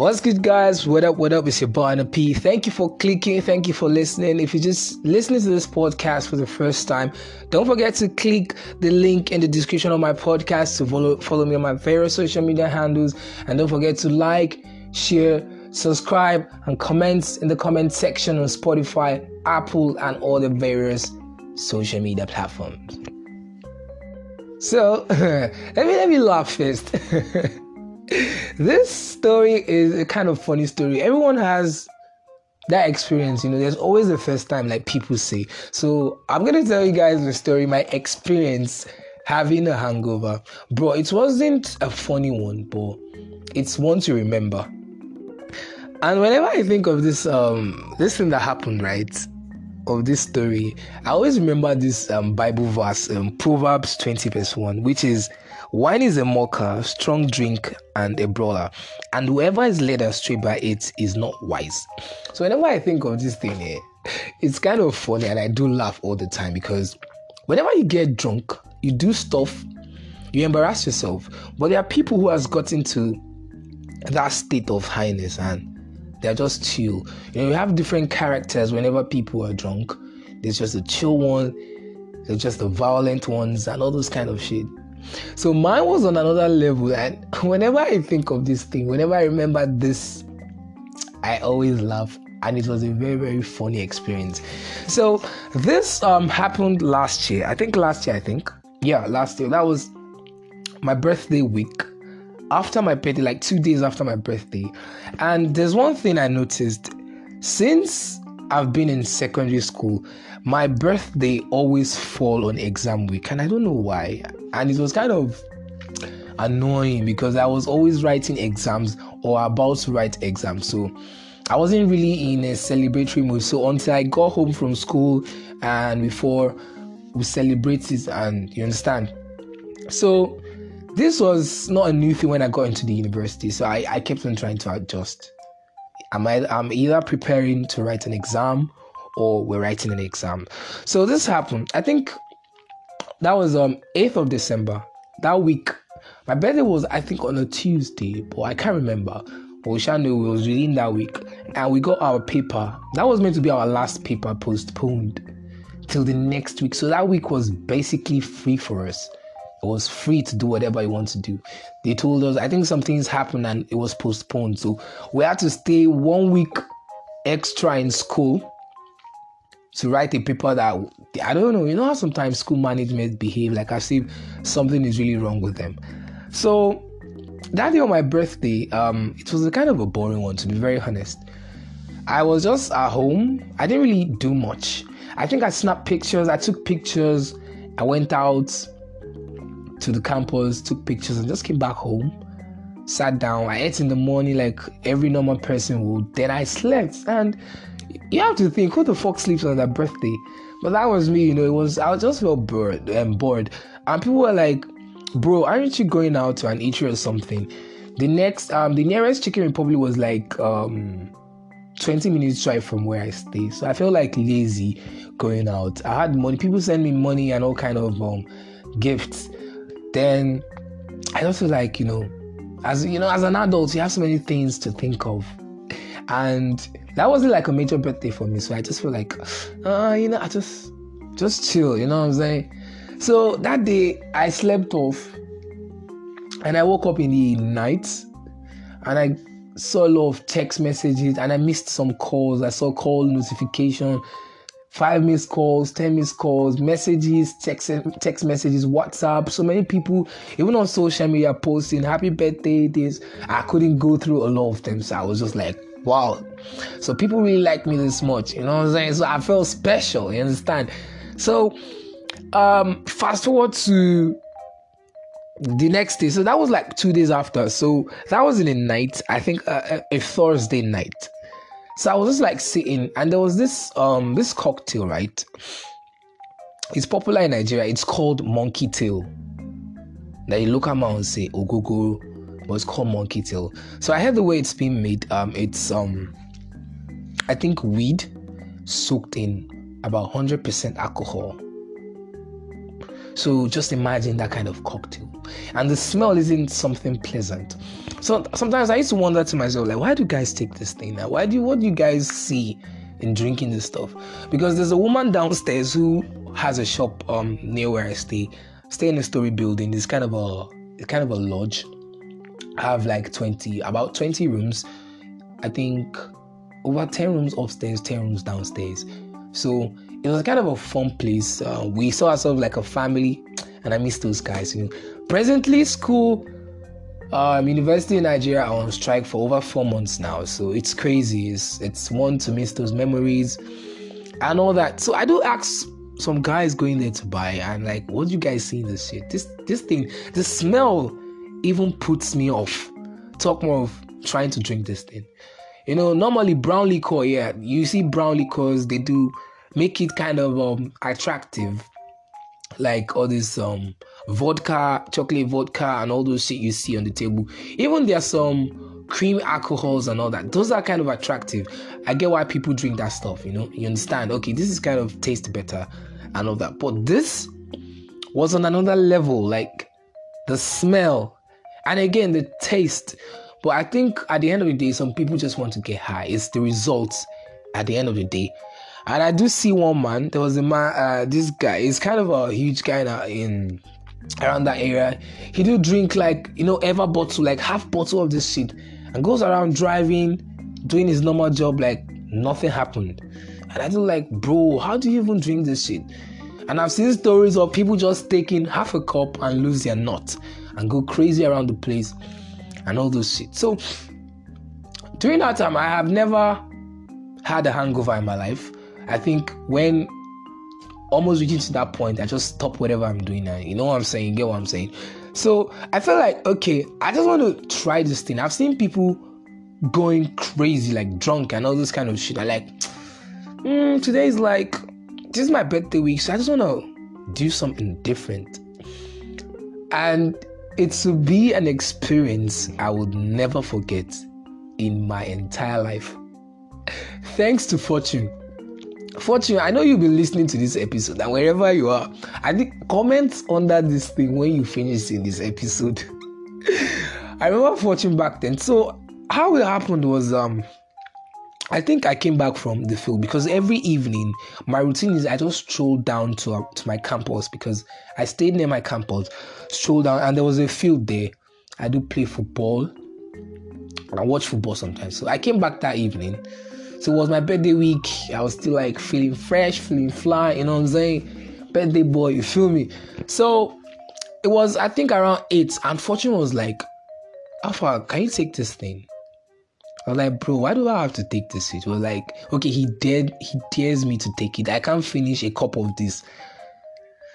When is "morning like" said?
193.96-194.60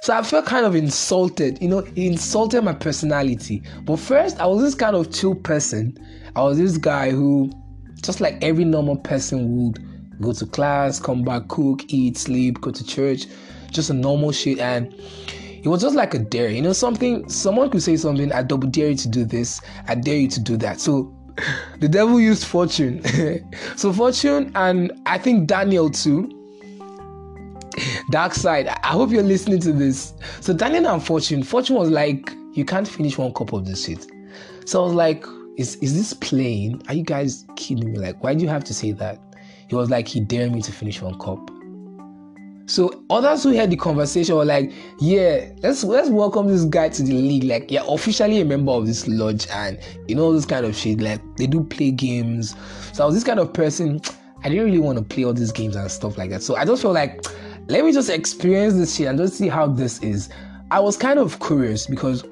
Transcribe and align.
So 0.01 0.15
I 0.15 0.23
felt 0.23 0.45
kind 0.45 0.65
of 0.65 0.75
insulted, 0.75 1.61
you 1.61 1.67
know, 1.67 1.81
he 1.81 2.07
insulted 2.07 2.63
my 2.63 2.73
personality. 2.73 3.63
But 3.83 3.97
first, 3.97 4.39
I 4.39 4.45
was 4.45 4.61
this 4.61 4.75
kind 4.75 4.95
of 4.95 5.11
chill 5.11 5.35
person. 5.35 5.97
I 6.35 6.43
was 6.43 6.57
this 6.57 6.77
guy 6.77 7.11
who, 7.11 7.51
just 8.05 8.21
like 8.21 8.37
every 8.43 8.65
normal 8.65 8.97
person 8.97 9.57
would, 9.57 9.79
go 10.21 10.31
to 10.31 10.45
class, 10.45 10.99
come 10.99 11.23
back, 11.23 11.47
cook, 11.47 11.83
eat, 11.87 12.17
sleep, 12.17 12.61
go 12.61 12.71
to 12.71 12.85
church, 12.85 13.25
just 13.71 13.89
a 13.89 13.93
normal 13.93 14.31
shit. 14.31 14.59
And 14.59 14.93
it 15.63 15.67
was 15.67 15.81
just 15.81 15.95
like 15.95 16.13
a 16.13 16.19
dare, 16.19 16.49
you 16.49 16.61
know, 16.61 16.73
something, 16.73 17.27
someone 17.29 17.69
could 17.69 17.83
say 17.83 17.97
something, 17.97 18.31
I 18.31 18.43
double 18.43 18.69
dare 18.69 18.89
you 18.89 18.95
to 18.95 19.07
do 19.07 19.25
this, 19.25 19.61
I 19.87 19.95
dare 19.95 20.17
you 20.17 20.27
to 20.29 20.39
do 20.39 20.57
that. 20.57 20.79
So 20.79 21.13
the 21.79 21.87
devil 21.87 22.19
used 22.19 22.45
fortune. 22.45 23.03
so 23.75 23.91
fortune 23.91 24.51
and 24.55 24.91
I 25.05 25.17
think 25.17 25.47
Daniel 25.47 25.89
too. 25.89 26.31
Dark 28.11 28.33
side. 28.33 28.67
I 28.67 28.87
hope 28.87 29.11
you're 29.11 29.23
listening 29.23 29.59
to 29.61 29.73
this. 29.73 30.13
So 30.39 30.53
Daniel 30.53 30.87
and 30.87 31.03
Fortune. 31.03 31.43
Fortune 31.43 31.75
was 31.75 31.89
like, 31.89 32.31
you 32.53 32.63
can't 32.63 32.87
finish 32.87 33.17
one 33.17 33.33
cup 33.33 33.51
of 33.51 33.65
this 33.65 33.85
shit. 33.85 34.07
So 34.65 34.81
I 34.81 34.85
was 34.85 34.93
like, 34.93 35.25
is 35.57 35.75
is 35.77 35.93
this 35.93 36.13
playing? 36.13 36.81
Are 36.87 36.93
you 36.93 37.03
guys 37.03 37.45
kidding 37.55 37.91
me? 37.91 37.99
Like, 37.99 38.23
why 38.23 38.33
do 38.33 38.43
you 38.43 38.49
have 38.49 38.63
to 38.65 38.73
say 38.73 38.91
that? 38.93 39.19
He 39.67 39.75
was 39.75 39.89
like, 39.89 40.07
he 40.07 40.19
dared 40.19 40.53
me 40.53 40.61
to 40.61 40.71
finish 40.71 41.01
one 41.01 41.17
cup. 41.19 41.49
So 42.67 43.03
others 43.11 43.43
who 43.43 43.55
heard 43.55 43.69
the 43.69 43.75
conversation 43.75 44.35
were 44.35 44.45
like, 44.45 44.73
"Yeah, 44.99 45.51
let's 45.61 45.83
let's 45.83 46.09
welcome 46.09 46.47
this 46.47 46.65
guy 46.65 46.89
to 46.89 47.03
the 47.03 47.13
league. 47.13 47.43
Like, 47.43 47.69
you're 47.69 47.83
officially 47.87 48.41
a 48.41 48.45
member 48.45 48.71
of 48.71 48.87
this 48.87 49.07
lodge, 49.07 49.47
and 49.51 49.79
you 50.07 50.15
know 50.15 50.33
this 50.33 50.45
kind 50.45 50.65
of 50.65 50.75
shit. 50.75 50.99
Like, 50.99 51.21
they 51.37 51.45
do 51.45 51.63
play 51.63 51.91
games. 51.91 52.55
So 52.93 53.03
I 53.03 53.05
was 53.05 53.15
this 53.15 53.23
kind 53.23 53.39
of 53.39 53.53
person. 53.53 54.01
I 54.43 54.49
didn't 54.49 54.65
really 54.65 54.79
want 54.79 54.97
to 54.97 55.03
play 55.03 55.25
all 55.25 55.33
these 55.33 55.51
games 55.51 55.75
and 55.75 55.89
stuff 55.91 56.17
like 56.17 56.31
that. 56.31 56.41
So 56.41 56.55
I 56.55 56.65
just 56.65 56.81
felt 56.81 56.95
like, 56.95 57.23
let 57.67 57.83
me 57.83 57.91
just 57.91 58.09
experience 58.09 58.75
this 58.75 58.95
shit 58.95 59.07
and 59.07 59.17
just 59.17 59.35
see 59.35 59.47
how 59.47 59.67
this 59.67 60.01
is. 60.01 60.29
I 60.71 60.79
was 60.79 60.97
kind 60.97 61.19
of 61.19 61.39
curious 61.39 61.85
because 61.85 62.23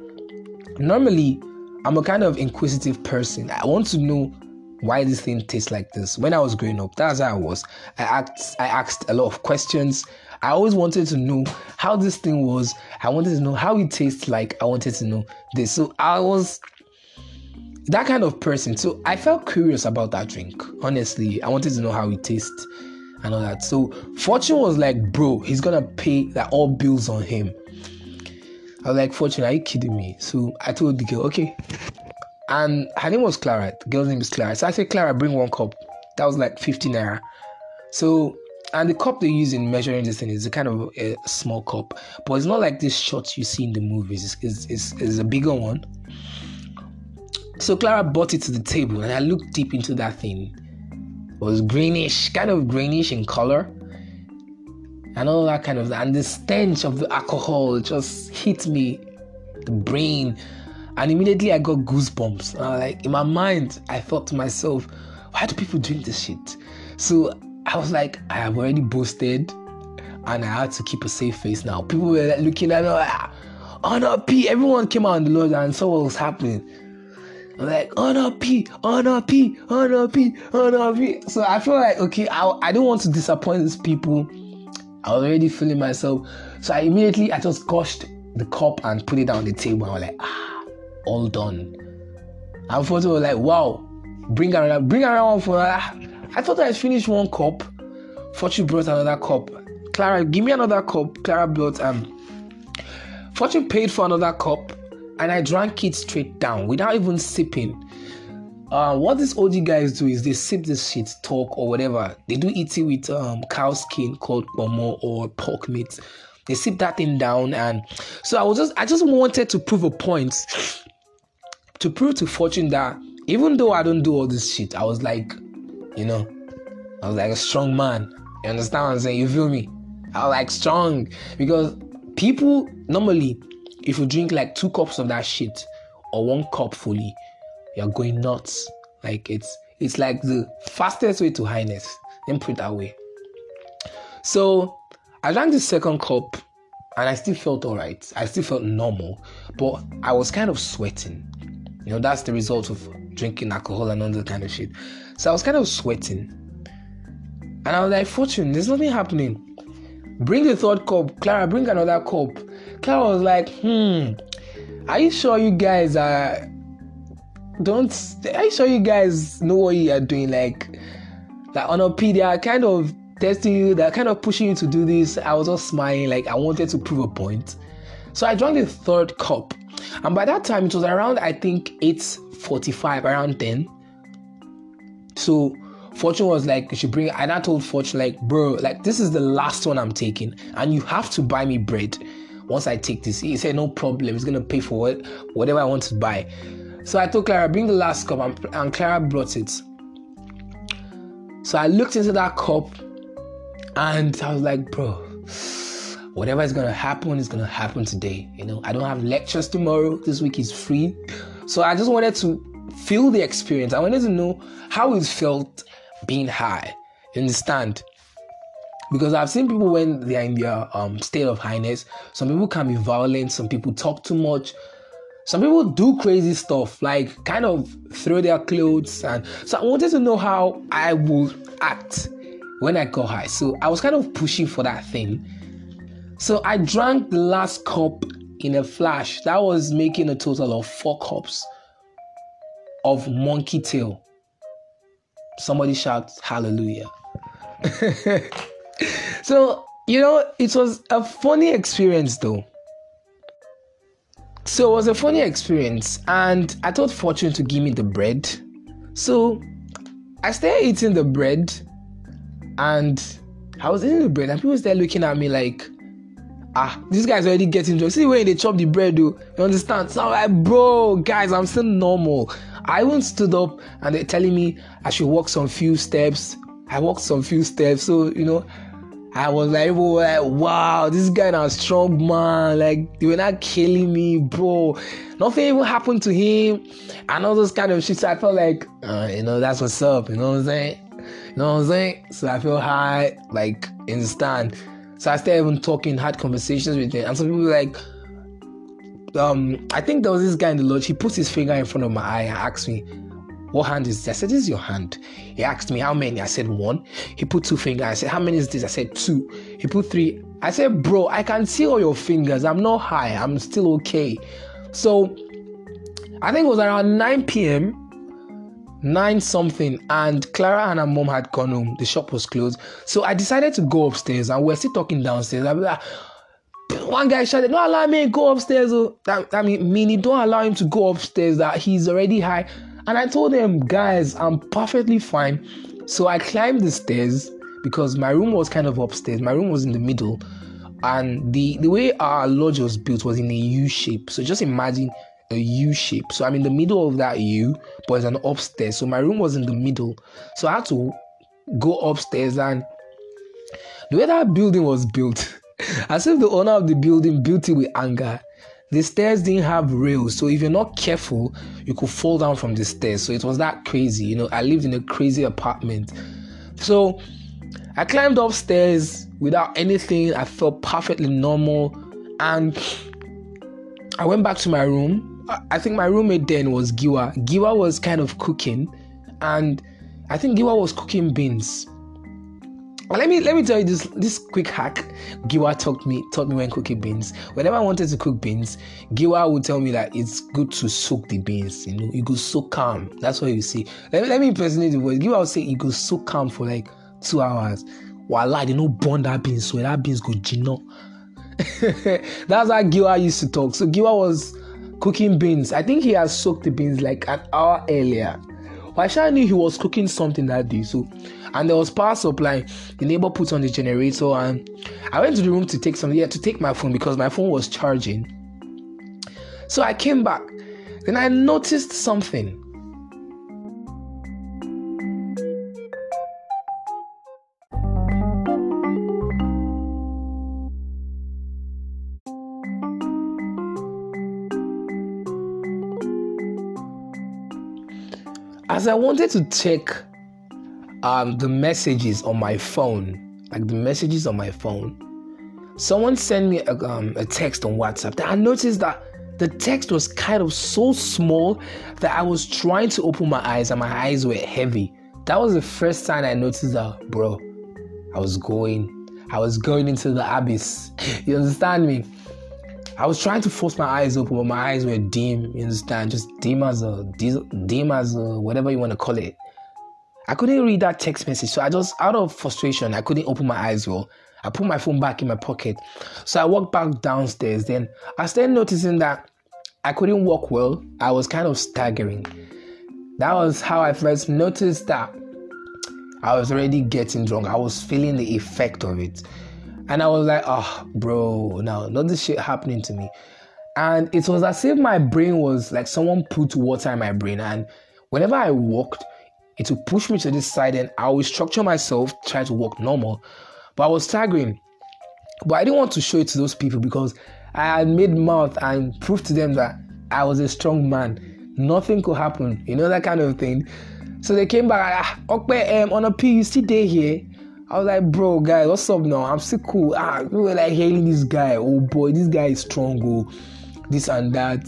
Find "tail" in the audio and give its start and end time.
243.62-244.04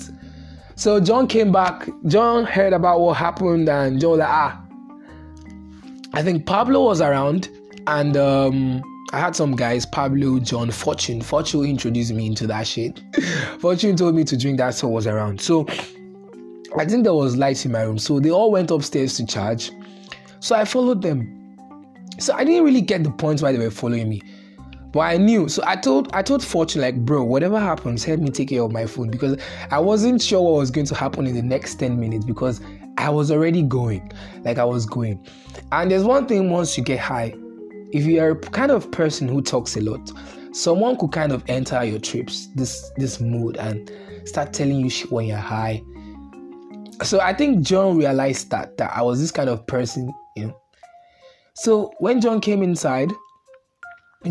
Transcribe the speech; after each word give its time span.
So 0.75 0.99
John 0.99 1.27
came 1.27 1.51
back. 1.51 1.89
John 2.07 2.45
heard 2.45 2.73
about 2.73 3.01
what 3.01 3.17
happened, 3.17 3.69
and 3.69 3.99
John 3.99 4.11
was 4.11 4.19
like, 4.19 4.29
ah. 4.29 4.61
I 6.13 6.23
think 6.23 6.45
Pablo 6.45 6.85
was 6.85 7.01
around, 7.01 7.49
and 7.87 8.15
um, 8.15 8.81
I 9.11 9.19
had 9.19 9.35
some 9.35 9.55
guys, 9.55 9.85
Pablo, 9.85 10.39
John, 10.39 10.71
Fortune. 10.71 11.21
Fortune 11.21 11.65
introduced 11.65 12.13
me 12.13 12.25
into 12.25 12.47
that 12.47 12.65
shit. 12.65 13.01
Fortune 13.59 13.95
told 13.95 14.15
me 14.15 14.23
to 14.23 14.37
drink 14.37 14.57
that, 14.57 14.73
so 14.75 14.87
I 14.87 14.91
was 14.91 15.07
around. 15.07 15.41
So 15.41 15.65
I 16.77 16.85
think 16.85 17.03
there 17.03 17.13
was 17.13 17.35
lights 17.35 17.65
in 17.65 17.71
my 17.71 17.81
room. 17.81 17.97
So 17.97 18.19
they 18.19 18.31
all 18.31 18.51
went 18.51 18.71
upstairs 18.71 19.17
to 19.17 19.25
charge. 19.25 19.71
So 20.39 20.55
I 20.55 20.65
followed 20.65 21.01
them. 21.01 21.44
So 22.19 22.33
I 22.33 22.43
didn't 22.43 22.63
really 22.63 22.81
get 22.81 23.03
the 23.03 23.11
point 23.11 23.41
why 23.41 23.51
they 23.51 23.57
were 23.57 23.71
following 23.71 24.09
me. 24.09 24.21
But 24.91 25.01
I 25.01 25.17
knew. 25.17 25.49
So 25.49 25.61
I 25.65 25.75
told 25.75 26.09
I 26.13 26.21
told 26.21 26.41
Fortune 26.41 26.81
like, 26.81 26.95
bro, 27.03 27.21
whatever 27.23 27.59
happens, 27.59 28.05
help 28.05 28.21
me 28.21 28.29
take 28.29 28.47
care 28.49 28.61
of 28.61 28.71
my 28.71 28.85
phone 28.85 29.09
because 29.09 29.37
I 29.69 29.79
wasn't 29.79 30.21
sure 30.21 30.41
what 30.41 30.59
was 30.59 30.71
going 30.71 30.87
to 30.87 30.95
happen 30.95 31.27
in 31.27 31.35
the 31.35 31.41
next 31.41 31.75
10 31.75 31.99
minutes 31.99 32.23
because 32.23 32.61
I 32.97 33.09
was 33.09 33.29
already 33.29 33.61
going. 33.61 34.09
Like 34.43 34.57
I 34.57 34.63
was 34.63 34.85
going. 34.85 35.25
And 35.73 35.91
there's 35.91 36.05
one 36.05 36.27
thing 36.27 36.49
once 36.49 36.77
you 36.77 36.83
get 36.83 36.99
high, 36.99 37.33
if 37.91 38.05
you 38.05 38.21
are 38.21 38.31
a 38.31 38.39
kind 38.39 38.71
of 38.71 38.89
person 38.91 39.27
who 39.27 39.41
talks 39.41 39.75
a 39.75 39.81
lot, 39.81 40.11
someone 40.53 40.95
could 40.95 41.11
kind 41.11 41.33
of 41.33 41.43
enter 41.49 41.83
your 41.83 41.99
trips, 41.99 42.47
this 42.55 42.89
this 42.95 43.19
mood, 43.19 43.57
and 43.57 43.91
start 44.23 44.53
telling 44.53 44.79
you 44.79 44.89
shit 44.89 45.11
when 45.11 45.25
you're 45.25 45.37
high. 45.37 45.81
So 47.03 47.19
I 47.19 47.33
think 47.33 47.65
John 47.65 47.97
realized 47.97 48.49
that 48.51 48.77
that 48.77 48.95
I 48.95 49.01
was 49.01 49.19
this 49.19 49.31
kind 49.31 49.49
of 49.49 49.67
person, 49.67 50.09
you 50.37 50.47
know, 50.47 50.57
so 51.55 51.93
when 51.99 52.21
John 52.21 52.41
came 52.41 52.61
inside, 52.61 53.11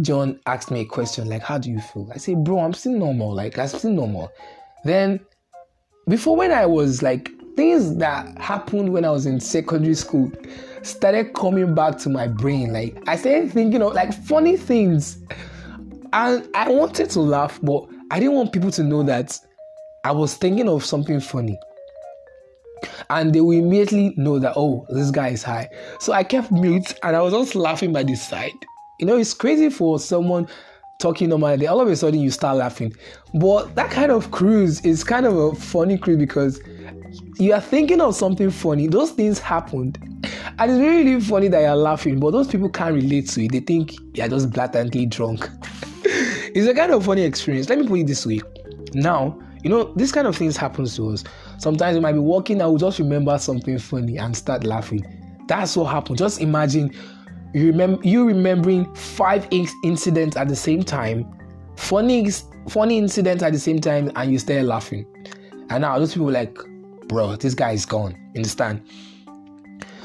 John 0.02 0.40
asked 0.46 0.70
me 0.70 0.80
a 0.80 0.84
question 0.84 1.28
like, 1.28 1.42
"How 1.42 1.58
do 1.58 1.70
you 1.70 1.80
feel?" 1.80 2.10
I 2.12 2.18
said, 2.18 2.44
"Bro, 2.44 2.60
I'm 2.60 2.72
still 2.74 2.92
normal. 2.92 3.34
Like 3.34 3.58
I'm 3.58 3.68
still 3.68 3.92
normal." 3.92 4.30
Then, 4.84 5.20
before 6.08 6.36
when 6.36 6.52
I 6.52 6.66
was 6.66 7.02
like 7.02 7.30
things 7.56 7.96
that 7.96 8.36
happened 8.38 8.92
when 8.92 9.04
I 9.04 9.10
was 9.10 9.26
in 9.26 9.38
secondary 9.40 9.94
school 9.94 10.30
started 10.82 11.34
coming 11.34 11.74
back 11.74 11.98
to 11.98 12.08
my 12.08 12.26
brain. 12.26 12.72
Like 12.72 13.02
I 13.06 13.16
started 13.16 13.52
thinking 13.52 13.82
of 13.82 13.94
like 13.94 14.12
funny 14.12 14.56
things, 14.56 15.18
and 16.12 16.48
I 16.54 16.68
wanted 16.68 17.10
to 17.10 17.20
laugh, 17.20 17.58
but 17.62 17.86
I 18.10 18.20
didn't 18.20 18.34
want 18.34 18.52
people 18.52 18.70
to 18.72 18.82
know 18.82 19.02
that 19.04 19.38
I 20.04 20.12
was 20.12 20.34
thinking 20.34 20.68
of 20.68 20.84
something 20.84 21.20
funny 21.20 21.58
and 23.10 23.34
they 23.34 23.40
will 23.40 23.58
immediately 23.58 24.14
know 24.16 24.38
that 24.38 24.52
oh 24.56 24.86
this 24.90 25.10
guy 25.10 25.28
is 25.28 25.42
high. 25.42 25.68
So 25.98 26.12
i 26.12 26.22
kept 26.22 26.50
mute 26.52 26.94
and 27.02 27.16
i 27.16 27.20
was 27.20 27.32
just 27.32 27.54
laughing 27.54 27.92
by 27.92 28.02
the 28.02 28.14
side. 28.14 28.52
You 28.98 29.06
know 29.06 29.16
it's 29.16 29.34
crazy 29.34 29.70
for 29.70 29.98
someone 29.98 30.48
talking 30.98 31.28
normally 31.28 31.66
all 31.66 31.80
of 31.80 31.88
a 31.88 31.96
sudden 31.96 32.20
you 32.20 32.30
start 32.30 32.56
laughing. 32.56 32.94
But 33.34 33.74
that 33.74 33.90
kind 33.90 34.12
of 34.12 34.30
cruise 34.30 34.80
is 34.84 35.04
kind 35.04 35.26
of 35.26 35.36
a 35.36 35.54
funny 35.54 35.98
cruise 35.98 36.18
because 36.18 36.60
you 37.38 37.52
are 37.52 37.60
thinking 37.60 38.00
of 38.00 38.14
something 38.14 38.50
funny. 38.50 38.86
Those 38.86 39.10
things 39.10 39.38
happened. 39.38 39.98
And 40.58 40.70
it's 40.70 40.80
really, 40.80 41.04
really 41.04 41.20
funny 41.20 41.48
that 41.48 41.60
you're 41.60 41.76
laughing 41.76 42.20
but 42.20 42.30
those 42.30 42.48
people 42.48 42.68
can't 42.68 42.94
relate 42.94 43.28
to 43.30 43.44
it. 43.44 43.52
They 43.52 43.60
think 43.60 43.94
you're 44.16 44.28
just 44.28 44.50
blatantly 44.50 45.06
drunk. 45.06 45.48
It's 46.56 46.68
a 46.68 46.74
kind 46.74 46.92
of 46.92 47.04
funny 47.04 47.22
experience. 47.22 47.68
Let 47.68 47.80
me 47.80 47.88
put 47.88 47.98
it 47.98 48.06
this 48.06 48.24
way. 48.24 48.40
Now 48.92 49.36
you 49.64 49.70
know, 49.70 49.84
this 49.96 50.12
kind 50.12 50.26
of 50.26 50.36
things 50.36 50.56
happens 50.58 50.94
to 50.96 51.10
us. 51.10 51.24
Sometimes 51.58 51.94
we 51.94 52.00
might 52.00 52.12
be 52.12 52.18
walking 52.18 52.60
and 52.60 52.70
we'll 52.70 52.78
just 52.78 52.98
remember 52.98 53.38
something 53.38 53.78
funny 53.78 54.16
and 54.18 54.36
start 54.36 54.64
laughing. 54.64 55.04
That's 55.46 55.76
what 55.76 55.86
happened. 55.86 56.18
Just 56.18 56.40
imagine 56.40 56.92
you 57.52 57.66
remember 57.66 58.00
you 58.02 58.26
remembering 58.26 58.92
five 58.94 59.46
incidents 59.52 60.36
at 60.36 60.48
the 60.48 60.56
same 60.56 60.82
time, 60.82 61.26
funny 61.76 62.28
funny 62.68 62.98
incidents 62.98 63.42
at 63.42 63.52
the 63.52 63.58
same 63.58 63.80
time, 63.80 64.10
and 64.16 64.32
you 64.32 64.38
start 64.38 64.64
laughing. 64.64 65.06
And 65.70 65.82
now 65.82 65.98
those 65.98 66.14
people 66.14 66.30
like, 66.30 66.58
bro, 67.08 67.36
this 67.36 67.54
guy 67.54 67.72
is 67.72 67.86
gone. 67.86 68.14
Understand? 68.36 68.82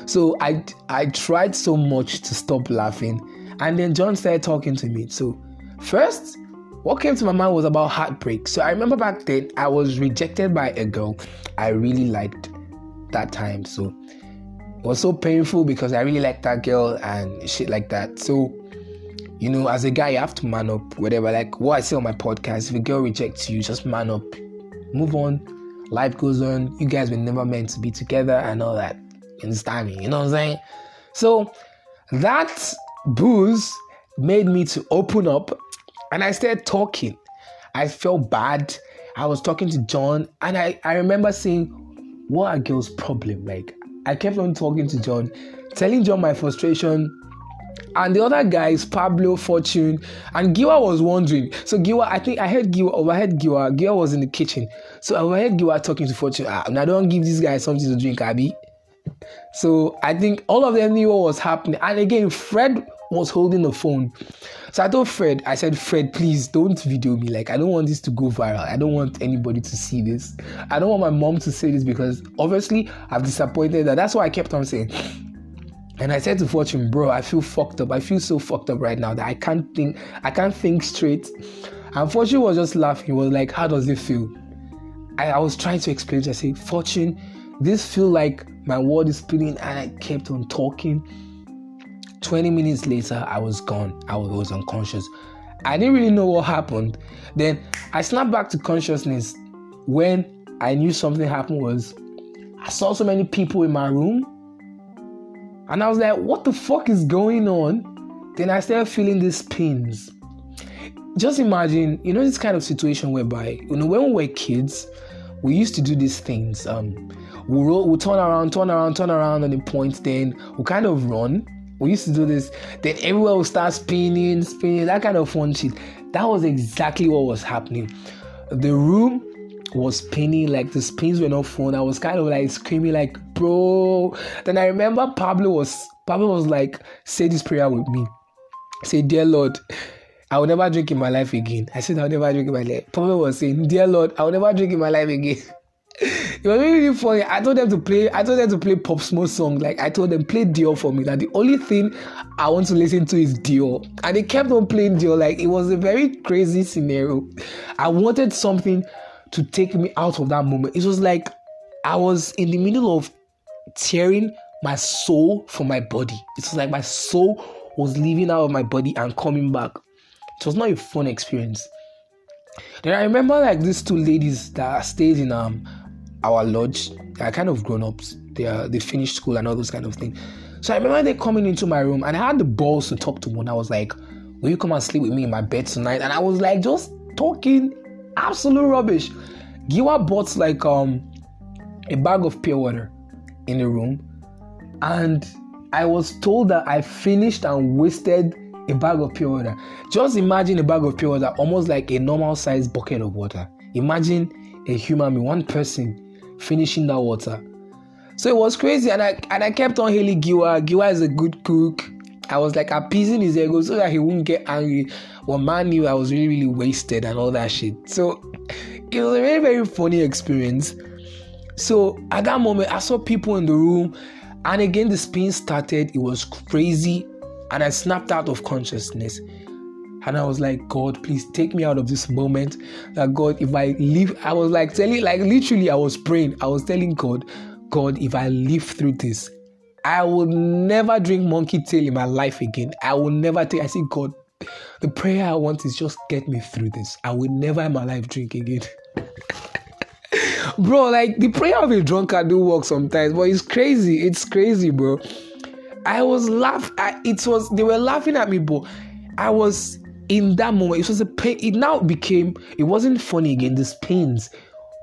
So 0.06 0.36
I 0.42 0.64
I 0.90 1.08
tried 1.08 1.56
so 1.56 1.76
much 1.78 2.22
to 2.22 2.36
stop 2.36 2.70
laughing, 2.70 3.20
and 3.60 3.78
then 3.78 3.94
John 3.94 4.16
started 4.16 4.44
talking 4.44 4.76
to 4.78 4.88
me. 4.88 5.08
So 5.10 5.40
first, 5.82 6.38
what 6.84 7.02
came 7.02 7.15
to 7.15 7.26
my 7.26 7.32
mind 7.32 7.54
was 7.54 7.65
about 7.65 7.88
heartbreak. 7.88 8.48
So 8.48 8.62
I 8.62 8.72
remember 8.72 8.96
back 8.96 9.26
then 9.26 9.52
I 9.58 9.68
was 9.68 10.00
rejected 10.00 10.54
by 10.54 10.70
a 10.72 10.86
girl 10.86 11.18
I 11.58 11.70
really 11.70 12.06
liked 12.06 12.50
that 13.12 13.32
time. 13.32 13.65
So 13.65 13.94
it 14.80 14.86
was 14.86 15.00
so 15.00 15.12
painful 15.12 15.65
because 15.65 15.92
I 15.92 16.02
really 16.02 16.22
liked 16.22 16.44
that 16.44 16.63
girl 16.63 16.98
and 17.04 17.50
shit 17.50 17.70
like 17.70 17.89
that. 17.89 18.18
So, 18.18 18.54
you 19.39 19.50
know, 19.50 19.68
as 19.68 19.84
a 19.84 19.92
guy, 19.92 20.10
you 20.10 20.18
have 20.20 20.34
to 20.36 20.46
man 20.46 20.70
up, 20.70 20.98
whatever. 20.98 21.32
Like 21.32 21.60
what 21.60 21.78
I 21.78 21.82
say 21.82 21.98
on 21.98 22.04
my 22.04 22.13
podcast, 22.13 22.70
if 22.70 22.76
a 22.76 22.80
girl 22.80 23.02
rejects 23.02 23.50
you, 23.50 23.62
just 23.62 23.86
man 23.86 24.10
up, 24.10 24.24
move 24.94 25.15
on. 25.15 25.46
Life 25.92 26.18
goes 26.18 26.42
on. 26.42 26.78
You 26.80 26.88
guys 26.88 27.12
were 27.12 27.18
never 27.18 27.44
meant 27.44 27.70
to 27.72 27.80
be 27.80 27.92
together 27.92 28.36
and 28.36 28.63
all 28.63 28.76
that. 28.76 28.96
You 28.96 29.44
understand 29.44 29.88
me? 29.89 30.02
You 30.02 30.10
know 30.10 30.20
what 30.20 30.26
I'm 30.26 30.32
saying? 30.32 30.58
So 31.13 31.52
that 32.12 32.74
booze 33.06 33.70
made 34.18 34.46
me 34.46 34.65
to 34.65 34.86
open 34.92 35.28
up 35.28 35.58
and 36.12 36.24
I 36.24 36.32
started 36.32 36.65
talking. 36.65 37.17
I 37.76 37.88
felt 37.88 38.30
bad. 38.30 38.76
I 39.15 39.26
was 39.26 39.41
talking 39.41 39.69
to 39.69 39.80
John 39.80 40.28
and 40.41 40.58
I, 40.58 40.80
I 40.84 40.93
remember 40.93 41.32
saying, 41.32 41.67
What 42.28 42.56
a 42.56 42.60
girl's 42.60 42.89
problem? 42.89 43.45
Like 43.45 43.76
I 44.06 44.15
kept 44.15 44.38
on 44.38 44.54
talking 44.54 44.88
to 44.88 45.00
John, 45.00 45.32
telling 45.76 46.04
John 46.04 46.22
my 46.22 46.34
frustration. 46.34 47.15
And 47.95 48.15
the 48.15 48.24
other 48.24 48.43
guys, 48.43 48.86
Pablo, 48.86 49.36
Fortune, 49.36 50.00
and 50.36 50.56
Giwa 50.56 50.82
was 50.82 51.02
wondering. 51.02 51.52
So 51.65 51.78
Giwa, 51.78 52.08
I 52.08 52.19
think 52.19 52.38
I 52.39 52.48
heard 52.48 52.72
Giwa, 52.72 52.91
overheard 52.93 53.39
Giwa. 53.39 53.76
Giwa 53.76 53.95
was 53.95 54.13
in 54.13 54.19
the 54.19 54.28
kitchen. 54.28 54.67
So 55.02 55.15
I 55.15 55.19
overheard 55.19 55.54
Giwa 55.54 55.82
talking 55.82 56.08
to 56.08 56.13
Fortune. 56.13 56.45
Ah, 56.48 56.65
now 56.69 56.86
don't 56.86 57.10
give 57.10 57.24
these 57.24 57.39
guys 57.39 57.63
something 57.63 57.89
to 57.89 57.98
drink, 57.98 58.22
Abby. 58.22 58.54
So 59.54 59.98
I 60.04 60.13
think 60.13 60.43
all 60.48 60.65
of 60.65 60.76
them 60.76 60.93
knew 60.93 61.10
what 61.10 61.19
was 61.24 61.39
happening. 61.39 61.80
And 61.82 62.00
again, 62.00 62.30
Fred 62.30 62.86
was 63.10 63.30
holding 63.30 63.63
the 63.63 63.72
phone. 63.72 64.13
So 64.72 64.84
I 64.84 64.88
told 64.88 65.10
Fred, 65.10 65.41
I 65.45 65.56
said, 65.56 65.78
Fred, 65.78 66.13
please 66.13 66.48
don't 66.48 66.82
video 66.84 67.17
me. 67.17 67.30
Like, 67.30 67.50
I 67.50 67.58
don't 67.58 67.69
want 67.69 67.88
this 67.88 68.00
to 68.02 68.12
go 68.12 68.26
viral. 68.26 68.60
I 68.60 68.78
don't 68.78 68.93
want 68.93 69.22
anybody 69.22 69.62
to 69.62 69.76
see 69.76 70.02
this. 70.02 70.36
I 70.69 70.80
don't 70.80 70.89
want 70.89 71.02
my 71.02 71.10
mom 71.10 71.39
to 71.39 71.52
say 71.52 71.72
this 71.72 71.84
because 71.84 72.22
obviously 72.38 72.89
I've 73.10 73.24
disappointed 73.24 73.88
her. 73.88 73.95
That's 73.95 74.13
why 74.13 74.26
I 74.26 74.30
kept 74.30 74.54
on 74.54 74.65
saying. 74.65 74.91
And 76.00 76.13
I 76.13 76.19
said 76.19 76.38
to 76.39 76.48
Fortune, 76.48 76.89
bro, 76.91 77.10
I 77.10 77.22
feel 77.22 77.41
fucked 77.41 77.82
up. 77.82 77.91
I 77.91 78.00
feel 78.00 78.19
so 78.19 78.39
fucked 78.39 78.69
up 78.69 78.80
right 78.80 78.98
now 78.98 79.13
that 79.13 79.26
I 79.26 79.34
can't 79.34 79.74
think, 79.76 79.98
I 80.24 80.32
can't 80.32 80.56
think 80.56 80.84
straight. 80.84 81.30
And 81.93 82.12
Fortune 82.12 82.41
was 82.41 82.56
just 82.56 82.76
laughing. 82.76 83.08
He 83.08 83.12
was 83.12 83.32
like, 83.32 83.52
How 83.52 83.67
does 83.67 83.89
it 83.89 83.98
feel? 83.98 84.30
I, 85.17 85.32
I 85.32 85.39
was 85.39 85.58
trying 85.58 85.80
to 85.80 85.91
explain 85.91 86.22
to 86.22 86.30
I 86.30 86.34
said, 86.34 86.58
Fortune, 86.58 87.19
this 87.60 87.93
feel 87.93 88.08
like 88.08 88.45
my 88.65 88.78
world 88.78 89.10
is 89.10 89.17
spinning 89.17 89.58
and 89.58 89.80
I 89.80 89.89
kept 90.00 90.32
on 90.32 90.48
talking 90.48 91.06
20 92.22 92.50
minutes 92.50 92.86
later, 92.86 93.24
I 93.28 93.38
was 93.40 93.62
gone. 93.62 94.00
I 94.08 94.16
was 94.18 94.52
unconscious. 94.52 95.08
I 95.66 95.78
didn't 95.78 95.94
really 95.94 96.12
know 96.12 96.26
what 96.26 96.46
happened. 96.46 96.98
Then 97.36 97.62
I 97.94 98.02
snapped 98.02 98.32
back 98.32 98.50
to 98.50 98.58
consciousness 98.58 99.36
when 99.88 100.46
I 100.62 100.76
knew 100.76 100.92
something 100.92 101.28
happened 101.28 101.62
was 101.62 101.94
I 102.62 102.70
saw 102.70 102.94
so 102.94 103.04
many 103.04 103.24
people 103.24 103.64
in 103.64 103.72
my 103.72 103.88
room. 103.88 104.26
And 105.70 105.84
I 105.84 105.88
was 105.88 105.98
like, 105.98 106.18
what 106.18 106.44
the 106.44 106.54
fuck 106.54 106.90
is 106.90 107.06
going 107.06 107.48
on? 107.48 108.34
Then 108.36 108.50
I 108.50 108.60
started 108.60 108.88
feeling 108.88 109.20
these 109.20 109.42
pins. 109.44 110.10
Just 111.18 111.40
imagine, 111.40 112.00
you 112.04 112.14
know, 112.14 112.24
this 112.24 112.38
kind 112.38 112.56
of 112.56 112.64
situation 112.64 113.12
whereby, 113.12 113.60
you 113.70 113.76
know, 113.76 113.86
when 113.86 114.06
we 114.06 114.12
were 114.12 114.34
kids, 114.34 114.88
we 115.44 115.56
used 115.56 115.76
to 115.76 115.82
do 115.82 115.96
these 115.96 116.20
things. 116.20 116.66
Um, 116.66 116.94
we 117.48 117.58
we'll, 117.58 117.88
we'll 117.88 117.98
turn 117.98 118.16
around, 118.16 118.54
turn 118.54 118.70
around, 118.70 118.96
turn 118.96 119.10
around 119.10 119.44
on 119.44 119.52
the 119.52 119.60
point, 119.60 120.04
then 120.04 120.36
we'll 120.56 120.66
kind 120.66 120.86
of 120.86 121.06
run 121.10 121.46
we 121.80 121.92
used 121.92 122.06
to 122.06 122.13
do 122.13 122.26
this. 122.26 122.52
Then 122.82 122.96
everyone 123.02 123.38
would 123.38 123.46
start 123.46 123.74
spinning, 123.74 124.44
spinning, 124.44 124.86
that 124.86 125.02
kind 125.02 125.18
of 125.18 125.30
fun 125.30 125.54
shit. 125.54 125.74
That 126.12 126.28
was 126.28 126.44
exactly 126.44 127.08
what 127.08 127.26
was 127.26 127.44
happening. 127.44 127.92
The 128.52 128.74
room 128.74 129.24
was 129.76 129.98
spinning, 129.98 130.48
like 130.48 130.72
the 130.72 130.82
spins 130.82 131.22
were 131.22 131.30
not 131.30 131.46
fun. 131.46 131.76
I 131.76 131.82
was 131.82 132.00
kind 132.00 132.20
of 132.20 132.26
like 132.26 132.50
screaming, 132.52 132.94
like, 132.94 133.18
bro. 133.34 134.15
Then 134.46 134.58
I 134.58 134.65
remember 134.65 135.12
Pablo 135.15 135.52
was 135.52 135.88
Pablo 136.08 136.34
was 136.34 136.48
like, 136.48 136.80
say 137.06 137.28
this 137.28 137.44
prayer 137.44 137.70
with 137.70 137.88
me. 137.88 138.06
Say, 138.84 139.02
dear 139.02 139.26
Lord, 139.26 139.60
I 140.32 140.38
will 140.38 140.46
never 140.48 140.70
drink 140.70 140.92
in 140.92 140.98
my 141.00 141.10
life 141.10 141.34
again. 141.34 141.70
I 141.74 141.80
said 141.80 141.98
I'll 141.98 142.08
never 142.08 142.32
drink 142.32 142.48
in 142.48 142.54
my 142.54 142.62
life. 142.62 142.92
Pablo 142.92 143.18
was 143.18 143.39
saying, 143.39 143.68
Dear 143.68 143.88
Lord, 143.88 144.13
I 144.18 144.24
will 144.24 144.32
never 144.32 144.54
drink 144.54 144.74
in 144.74 144.80
my 144.80 144.89
life 144.89 145.10
again. 145.10 145.38
it 146.02 146.46
was 146.46 146.60
really, 146.60 146.94
funny. 146.96 147.24
I 147.28 147.42
told 147.42 147.58
them 147.58 147.70
to 147.70 147.78
play. 147.78 148.10
I 148.12 148.24
told 148.24 148.40
them 148.40 148.50
to 148.50 148.58
play 148.58 148.76
Pop 148.76 149.02
Smoke 149.02 149.28
song. 149.28 149.60
Like 149.60 149.80
I 149.80 149.90
told 149.90 150.12
them 150.12 150.24
play 150.24 150.46
Dior 150.46 150.78
for 150.78 150.94
me. 150.94 151.04
That 151.04 151.20
the 151.20 151.30
only 151.34 151.58
thing 151.58 151.94
I 152.38 152.50
want 152.50 152.68
to 152.68 152.76
listen 152.76 153.06
to 153.08 153.22
is 153.22 153.38
Dior, 153.40 153.86
and 154.04 154.16
they 154.16 154.24
kept 154.24 154.52
on 154.52 154.68
playing 154.68 154.98
Dior. 154.98 155.18
Like 155.18 155.40
it 155.40 155.48
was 155.48 155.70
a 155.70 155.78
very 155.78 156.16
crazy 156.18 156.64
scenario. 156.64 157.28
I 157.78 157.90
wanted 157.90 158.32
something 158.34 158.84
to 159.32 159.44
take 159.44 159.76
me 159.76 159.92
out 159.98 160.20
of 160.20 160.30
that 160.30 160.46
moment. 160.46 160.76
It 160.76 160.86
was 160.86 161.00
like 161.00 161.28
I 161.86 161.96
was 161.96 162.32
in 162.34 162.52
the 162.52 162.58
middle 162.58 162.98
of 162.98 163.12
tearing 163.76 164.34
my 164.64 164.76
soul 164.76 165.46
from 165.48 165.68
my 165.68 165.80
body. 165.80 166.16
It 166.38 166.46
was 166.46 166.54
like 166.56 166.70
my 166.70 166.82
soul 166.82 167.44
was 167.78 167.98
leaving 167.98 168.30
out 168.30 168.44
of 168.44 168.52
my 168.52 168.64
body 168.64 168.96
and 168.96 169.16
coming 169.16 169.52
back. 169.52 169.72
It 170.40 170.46
was 170.46 170.56
not 170.56 170.70
a 170.70 170.76
fun 170.76 171.08
experience. 171.08 171.68
Then 172.84 172.94
I 172.94 173.04
remember 173.04 173.40
like 173.40 173.62
these 173.62 173.82
two 173.82 173.98
ladies 173.98 174.52
that 174.54 174.82
stayed 174.82 175.18
in 175.20 175.32
um 175.32 175.68
our 176.24 176.44
lodge. 176.44 176.90
They 177.16 177.26
are 177.26 177.32
kind 177.32 177.50
of 177.50 177.64
grown 177.64 177.84
ups. 177.84 178.18
They 178.34 178.46
are 178.46 178.68
they 178.68 178.80
finished 178.80 179.16
school 179.16 179.38
and 179.38 179.48
all 179.48 179.56
those 179.56 179.72
kind 179.72 179.86
of 179.86 179.96
things. 179.96 180.20
So 180.62 180.74
I 180.74 180.78
remember 180.78 181.02
they 181.04 181.14
coming 181.14 181.46
into 181.46 181.66
my 181.66 181.80
room 181.80 182.04
and 182.04 182.16
I 182.16 182.28
had 182.28 182.38
the 182.38 182.44
balls 182.44 182.90
to 182.90 182.96
talk 182.96 183.22
to 183.22 183.30
one. 183.30 183.48
I 183.48 183.54
was 183.54 183.70
like, 183.70 183.94
Will 184.42 184.52
you 184.52 184.58
come 184.58 184.72
and 184.72 184.82
sleep 184.82 185.04
with 185.04 185.12
me 185.12 185.26
in 185.26 185.30
my 185.30 185.42
bed 185.42 185.68
tonight? 185.68 186.02
And 186.02 186.14
I 186.14 186.20
was 186.20 186.40
like 186.40 186.62
just 186.62 186.92
talking 187.18 187.74
absolute 188.16 188.68
rubbish. 188.68 189.10
Giwa 189.68 190.06
bought 190.06 190.36
like 190.38 190.66
um 190.66 191.10
a 191.90 191.96
bag 191.96 192.26
of 192.26 192.42
pure 192.42 192.58
water 192.58 192.92
in 193.48 193.58
the 193.58 193.68
room 193.68 194.06
and 194.82 195.28
I 195.74 195.86
was 195.86 196.20
told 196.20 196.50
that 196.50 196.68
I 196.68 196.82
finished 196.82 197.46
and 197.46 197.78
wasted 197.78 198.36
a 198.70 198.76
bag 198.76 199.00
of 199.00 199.14
pure 199.14 199.30
water. 199.30 199.56
Just 199.92 200.18
imagine 200.18 200.58
a 200.60 200.64
bag 200.64 200.84
of 200.84 200.98
pure 200.98 201.12
water, 201.12 201.34
almost 201.38 201.68
like 201.68 201.92
a 201.92 202.00
normal 202.00 202.36
sized 202.36 202.74
bucket 202.74 203.02
of 203.02 203.14
water. 203.14 203.48
Imagine 203.74 204.32
a 204.68 204.78
human 204.78 205.14
being, 205.14 205.26
one 205.26 205.44
person 205.44 206.09
finishing 206.39 206.88
that 206.88 206.99
water. 206.99 207.43
So 208.15 208.30
it 208.30 208.36
was 208.36 208.58
crazy, 208.58 208.91
and 208.91 209.02
I 209.02 209.19
and 209.32 209.43
I 209.43 209.52
kept 209.52 209.80
on 209.80 209.93
hailing 209.93 210.21
Giwa. 210.21 210.65
Giwa 210.65 210.91
is 210.91 211.02
a 211.02 211.08
good 211.08 211.43
cook. 211.43 211.89
I 212.30 212.38
was 212.38 212.56
like 212.56 212.69
appeasing 212.69 213.21
his 213.21 213.38
ego 213.38 213.62
so 213.62 213.75
that 213.75 213.91
he 213.91 213.97
wouldn't 213.97 214.25
get 214.25 214.47
angry. 214.47 214.91
Well, 215.25 215.38
man 215.38 215.69
knew 215.69 215.88
I 215.88 215.93
was 215.93 216.12
really, 216.12 216.28
really 216.28 216.47
wasted 216.47 217.06
and 217.06 217.17
all 217.17 217.32
that 217.32 217.49
shit. 217.49 217.75
So 217.89 218.21
it 218.91 219.02
was 219.02 219.17
a 219.17 219.21
very, 219.21 219.39
very 219.39 219.65
funny 219.65 220.02
experience. 220.02 220.75
So 221.56 221.99
at 222.12 222.25
that 222.25 222.39
moment, 222.39 222.71
I 222.71 222.80
saw 222.80 222.97
people 222.97 223.38
in 223.38 223.45
the 223.45 223.54
room, 223.54 223.95
and 224.45 224.62
again 224.62 224.89
the 224.89 224.97
spin 224.97 225.32
started. 225.32 225.95
It 225.95 225.99
was 225.99 226.23
crazy, 226.25 227.08
and 227.52 227.63
I 227.63 227.69
snapped 227.69 228.12
out 228.12 228.30
of 228.30 228.43
consciousness. 228.43 229.19
And 230.10 230.17
I 230.17 230.26
was 230.26 230.39
like, 230.39 230.67
God, 230.69 231.04
please 231.04 231.24
take 231.34 231.54
me 231.54 231.63
out 231.63 231.78
of 231.78 231.88
this 231.88 232.10
moment. 232.10 232.58
That 232.95 233.13
God, 233.13 233.39
if 233.39 233.54
I 233.54 233.76
live, 233.78 234.17
I 234.24 234.34
was 234.34 234.50
like 234.50 234.74
telling, 234.74 235.04
like 235.04 235.22
literally, 235.22 235.69
I 235.69 235.76
was 235.76 235.98
praying. 235.98 236.36
I 236.41 236.48
was 236.48 236.63
telling 236.63 236.95
God, 236.95 237.26
God, 237.69 238.00
if 238.00 238.15
I 238.15 238.30
live 238.30 238.63
through 238.63 238.93
this, 238.93 239.30
I 239.86 240.02
will 240.02 240.26
never 240.26 241.00
drink 241.00 241.28
monkey 241.28 241.62
tail 241.62 241.86
in 241.86 241.93
my 241.93 242.06
life 242.06 242.41
again. 242.41 242.72
I 242.82 242.95
will 242.95 243.12
never 243.12 243.45
take. 243.45 243.62
I 243.62 243.67
say, 243.67 243.84
God, 243.91 244.12
the 244.82 244.88
prayer 244.88 245.28
I 245.28 245.36
want 245.36 245.63
is 245.63 245.76
just 245.78 245.95
get 246.10 246.28
me 246.28 246.39
through 246.39 246.72
this. 246.72 246.98
I 247.04 247.12
will 247.12 247.30
never 247.30 247.62
in 247.62 247.74
my 247.74 247.84
life 247.84 248.08
drink 248.08 248.34
again. 248.34 248.62
bro, 250.58 250.89
like 250.89 251.19
the 251.19 251.30
prayer 251.30 251.60
of 251.60 251.69
a 251.69 251.84
drunkard 251.84 252.30
do 252.30 252.39
work 252.39 252.63
sometimes, 252.63 253.13
but 253.13 253.30
it's 253.30 253.43
crazy. 253.43 254.08
It's 254.08 254.26
crazy, 254.26 254.72
bro. 254.72 254.98
I 255.86 256.02
was 256.02 256.28
laughing. 256.28 256.76
It 257.06 257.28
was 257.28 257.48
they 257.52 257.62
were 257.62 257.78
laughing 257.78 258.17
at 258.17 258.28
me, 258.28 258.39
but 258.39 258.63
I 259.19 259.30
was 259.30 259.78
in 260.10 260.36
that 260.38 260.54
moment, 260.54 260.82
it 260.82 260.89
was 260.89 261.00
a 261.00 261.06
pain. 261.06 261.38
It 261.39 261.56
now 261.56 261.80
became, 261.80 262.36
it 262.58 262.63
wasn't 262.63 263.00
funny 263.00 263.34
again. 263.34 263.56
This 263.56 263.76
pains 263.76 264.30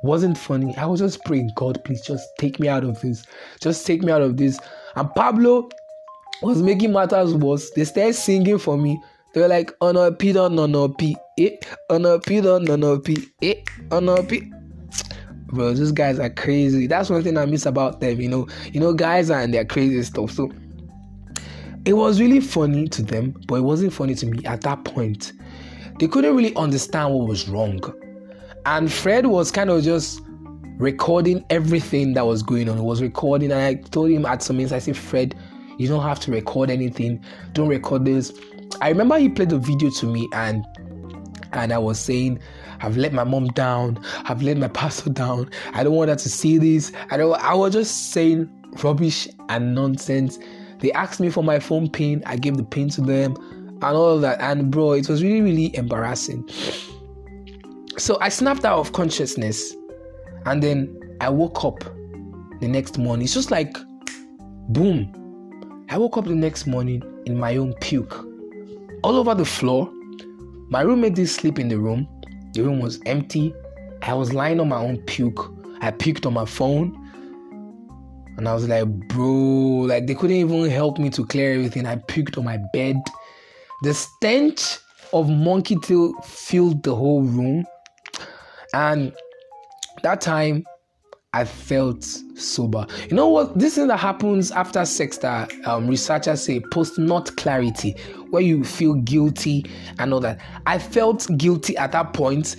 wasn't 0.02 0.38
funny. 0.38 0.74
I 0.76 0.86
was 0.86 1.00
just 1.00 1.24
praying, 1.24 1.50
God, 1.56 1.82
please 1.84 2.00
just 2.00 2.26
take 2.38 2.58
me 2.60 2.68
out 2.68 2.84
of 2.84 3.00
this. 3.00 3.26
Just 3.60 3.86
take 3.86 4.02
me 4.02 4.12
out 4.12 4.22
of 4.22 4.36
this. 4.36 4.58
And 4.94 5.12
Pablo 5.14 5.68
was 6.42 6.62
making 6.62 6.92
matters 6.92 7.34
worse. 7.34 7.70
They 7.70 7.84
started 7.84 8.14
singing 8.14 8.58
for 8.58 8.78
me. 8.78 9.00
They 9.34 9.40
were 9.42 9.48
like, 9.48 9.74
on 9.80 9.96
a 9.96 10.12
P, 10.12 10.32
no, 10.32 10.48
no, 10.48 10.88
P, 10.88 11.16
eh, 11.38 11.56
on 11.90 12.06
a 12.06 12.18
P, 12.18 12.40
no, 12.40 12.58
no, 12.58 12.98
P, 12.98 13.28
eh, 13.42 13.56
on 13.90 14.08
a 14.08 14.22
P. 14.22 14.50
Bro, 15.48 15.74
these 15.74 15.92
guys 15.92 16.18
are 16.18 16.30
crazy. 16.30 16.86
That's 16.86 17.10
one 17.10 17.22
thing 17.22 17.36
I 17.36 17.44
miss 17.46 17.66
about 17.66 18.00
them, 18.00 18.20
you 18.20 18.28
know. 18.28 18.48
You 18.72 18.80
know, 18.80 18.92
guys 18.92 19.30
are 19.30 19.40
and 19.40 19.52
their 19.52 19.64
crazy 19.64 20.02
stuff. 20.02 20.30
So 20.30 20.50
it 21.86 21.94
was 21.94 22.20
really 22.20 22.40
funny 22.40 22.88
to 22.88 23.02
them, 23.02 23.30
but 23.46 23.56
it 23.56 23.62
wasn't 23.62 23.92
funny 23.92 24.14
to 24.16 24.26
me 24.26 24.44
at 24.44 24.60
that 24.62 24.84
point. 24.84 25.32
They 25.98 26.08
couldn't 26.08 26.34
really 26.34 26.54
understand 26.56 27.14
what 27.14 27.28
was 27.28 27.48
wrong. 27.48 27.80
And 28.66 28.92
Fred 28.92 29.26
was 29.26 29.52
kind 29.52 29.70
of 29.70 29.84
just 29.84 30.20
recording 30.78 31.44
everything 31.48 32.14
that 32.14 32.26
was 32.26 32.42
going 32.42 32.68
on. 32.68 32.76
He 32.76 32.82
was 32.82 33.00
recording, 33.00 33.52
and 33.52 33.60
I 33.60 33.74
told 33.74 34.10
him 34.10 34.26
at 34.26 34.42
some 34.42 34.58
instance, 34.58 34.82
I 34.82 34.84
said, 34.84 34.96
Fred, 34.96 35.36
you 35.78 35.86
don't 35.86 36.02
have 36.02 36.18
to 36.20 36.32
record 36.32 36.70
anything. 36.70 37.24
Don't 37.52 37.68
record 37.68 38.04
this. 38.04 38.32
I 38.80 38.88
remember 38.88 39.18
he 39.18 39.28
played 39.28 39.50
the 39.50 39.58
video 39.58 39.90
to 39.90 40.06
me 40.06 40.28
and 40.32 40.64
and 41.52 41.72
I 41.72 41.78
was 41.78 41.98
saying, 41.98 42.40
I've 42.80 42.96
let 42.96 43.12
my 43.12 43.24
mom 43.24 43.46
down, 43.48 43.98
I've 44.24 44.42
let 44.42 44.56
my 44.56 44.68
pastor 44.80 45.10
down, 45.10 45.50
I 45.72 45.84
don't 45.84 45.94
want 45.94 46.10
her 46.10 46.16
to 46.16 46.28
see 46.28 46.58
this. 46.58 46.92
I 47.10 47.16
don't 47.16 47.40
I 47.40 47.54
was 47.54 47.74
just 47.74 48.10
saying 48.10 48.50
rubbish 48.82 49.28
and 49.48 49.74
nonsense. 49.74 50.38
They 50.78 50.92
asked 50.92 51.20
me 51.20 51.30
for 51.30 51.42
my 51.42 51.58
phone 51.58 51.88
pin, 51.88 52.22
I 52.26 52.36
gave 52.36 52.56
the 52.56 52.64
pin 52.64 52.88
to 52.90 53.00
them, 53.00 53.34
and 53.36 53.84
all 53.84 54.18
that. 54.20 54.40
And 54.40 54.70
bro, 54.70 54.92
it 54.92 55.08
was 55.08 55.22
really, 55.22 55.40
really 55.40 55.76
embarrassing. 55.76 56.48
So 57.98 58.18
I 58.20 58.28
snapped 58.28 58.64
out 58.64 58.78
of 58.78 58.92
consciousness 58.92 59.74
and 60.44 60.62
then 60.62 60.94
I 61.20 61.30
woke 61.30 61.64
up 61.64 61.80
the 62.60 62.68
next 62.68 62.98
morning. 62.98 63.24
It's 63.24 63.34
just 63.34 63.50
like 63.50 63.76
boom. 64.68 65.12
I 65.88 65.98
woke 65.98 66.16
up 66.16 66.26
the 66.26 66.34
next 66.34 66.66
morning 66.66 67.02
in 67.26 67.38
my 67.38 67.56
own 67.56 67.72
puke. 67.80 68.14
All 69.02 69.16
over 69.16 69.34
the 69.34 69.44
floor. 69.44 69.90
My 70.68 70.82
roommate 70.82 71.14
did 71.14 71.28
sleep 71.28 71.58
in 71.58 71.68
the 71.68 71.78
room. 71.78 72.08
The 72.52 72.62
room 72.62 72.80
was 72.80 73.00
empty. 73.06 73.54
I 74.02 74.14
was 74.14 74.32
lying 74.32 74.60
on 74.60 74.68
my 74.68 74.78
own 74.78 74.98
puke. 75.02 75.52
I 75.80 75.90
puked 75.90 76.26
on 76.26 76.34
my 76.34 76.44
phone. 76.44 76.94
And 78.36 78.48
I 78.48 78.54
was 78.54 78.68
like, 78.68 78.86
bro, 79.08 79.24
like 79.86 80.06
they 80.06 80.14
couldn't 80.14 80.36
even 80.36 80.68
help 80.70 80.98
me 80.98 81.10
to 81.10 81.24
clear 81.24 81.54
everything. 81.54 81.86
I 81.86 81.96
puked 81.96 82.38
on 82.38 82.44
my 82.44 82.58
bed. 82.72 82.96
The 83.82 83.94
stench 83.94 84.78
of 85.12 85.28
monkey 85.28 85.76
tail 85.76 86.12
filled 86.22 86.82
the 86.82 86.94
whole 86.94 87.22
room. 87.22 87.64
And 88.74 89.12
that 90.02 90.20
time 90.20 90.64
I 91.32 91.44
felt 91.44 92.02
sober. 92.34 92.86
You 93.10 93.16
know 93.16 93.28
what? 93.28 93.58
This 93.58 93.74
thing 93.74 93.88
that 93.88 93.98
happens 93.98 94.50
after 94.50 94.84
sex 94.86 95.18
that 95.18 95.52
um, 95.66 95.86
researchers 95.86 96.42
say 96.42 96.60
post 96.72 96.98
nut 96.98 97.30
clarity, 97.36 97.94
where 98.30 98.42
you 98.42 98.64
feel 98.64 98.94
guilty 98.94 99.64
and 99.98 100.14
all 100.14 100.20
that. 100.20 100.40
I 100.66 100.78
felt 100.78 101.26
guilty 101.36 101.76
at 101.76 101.92
that 101.92 102.14
point. 102.14 102.56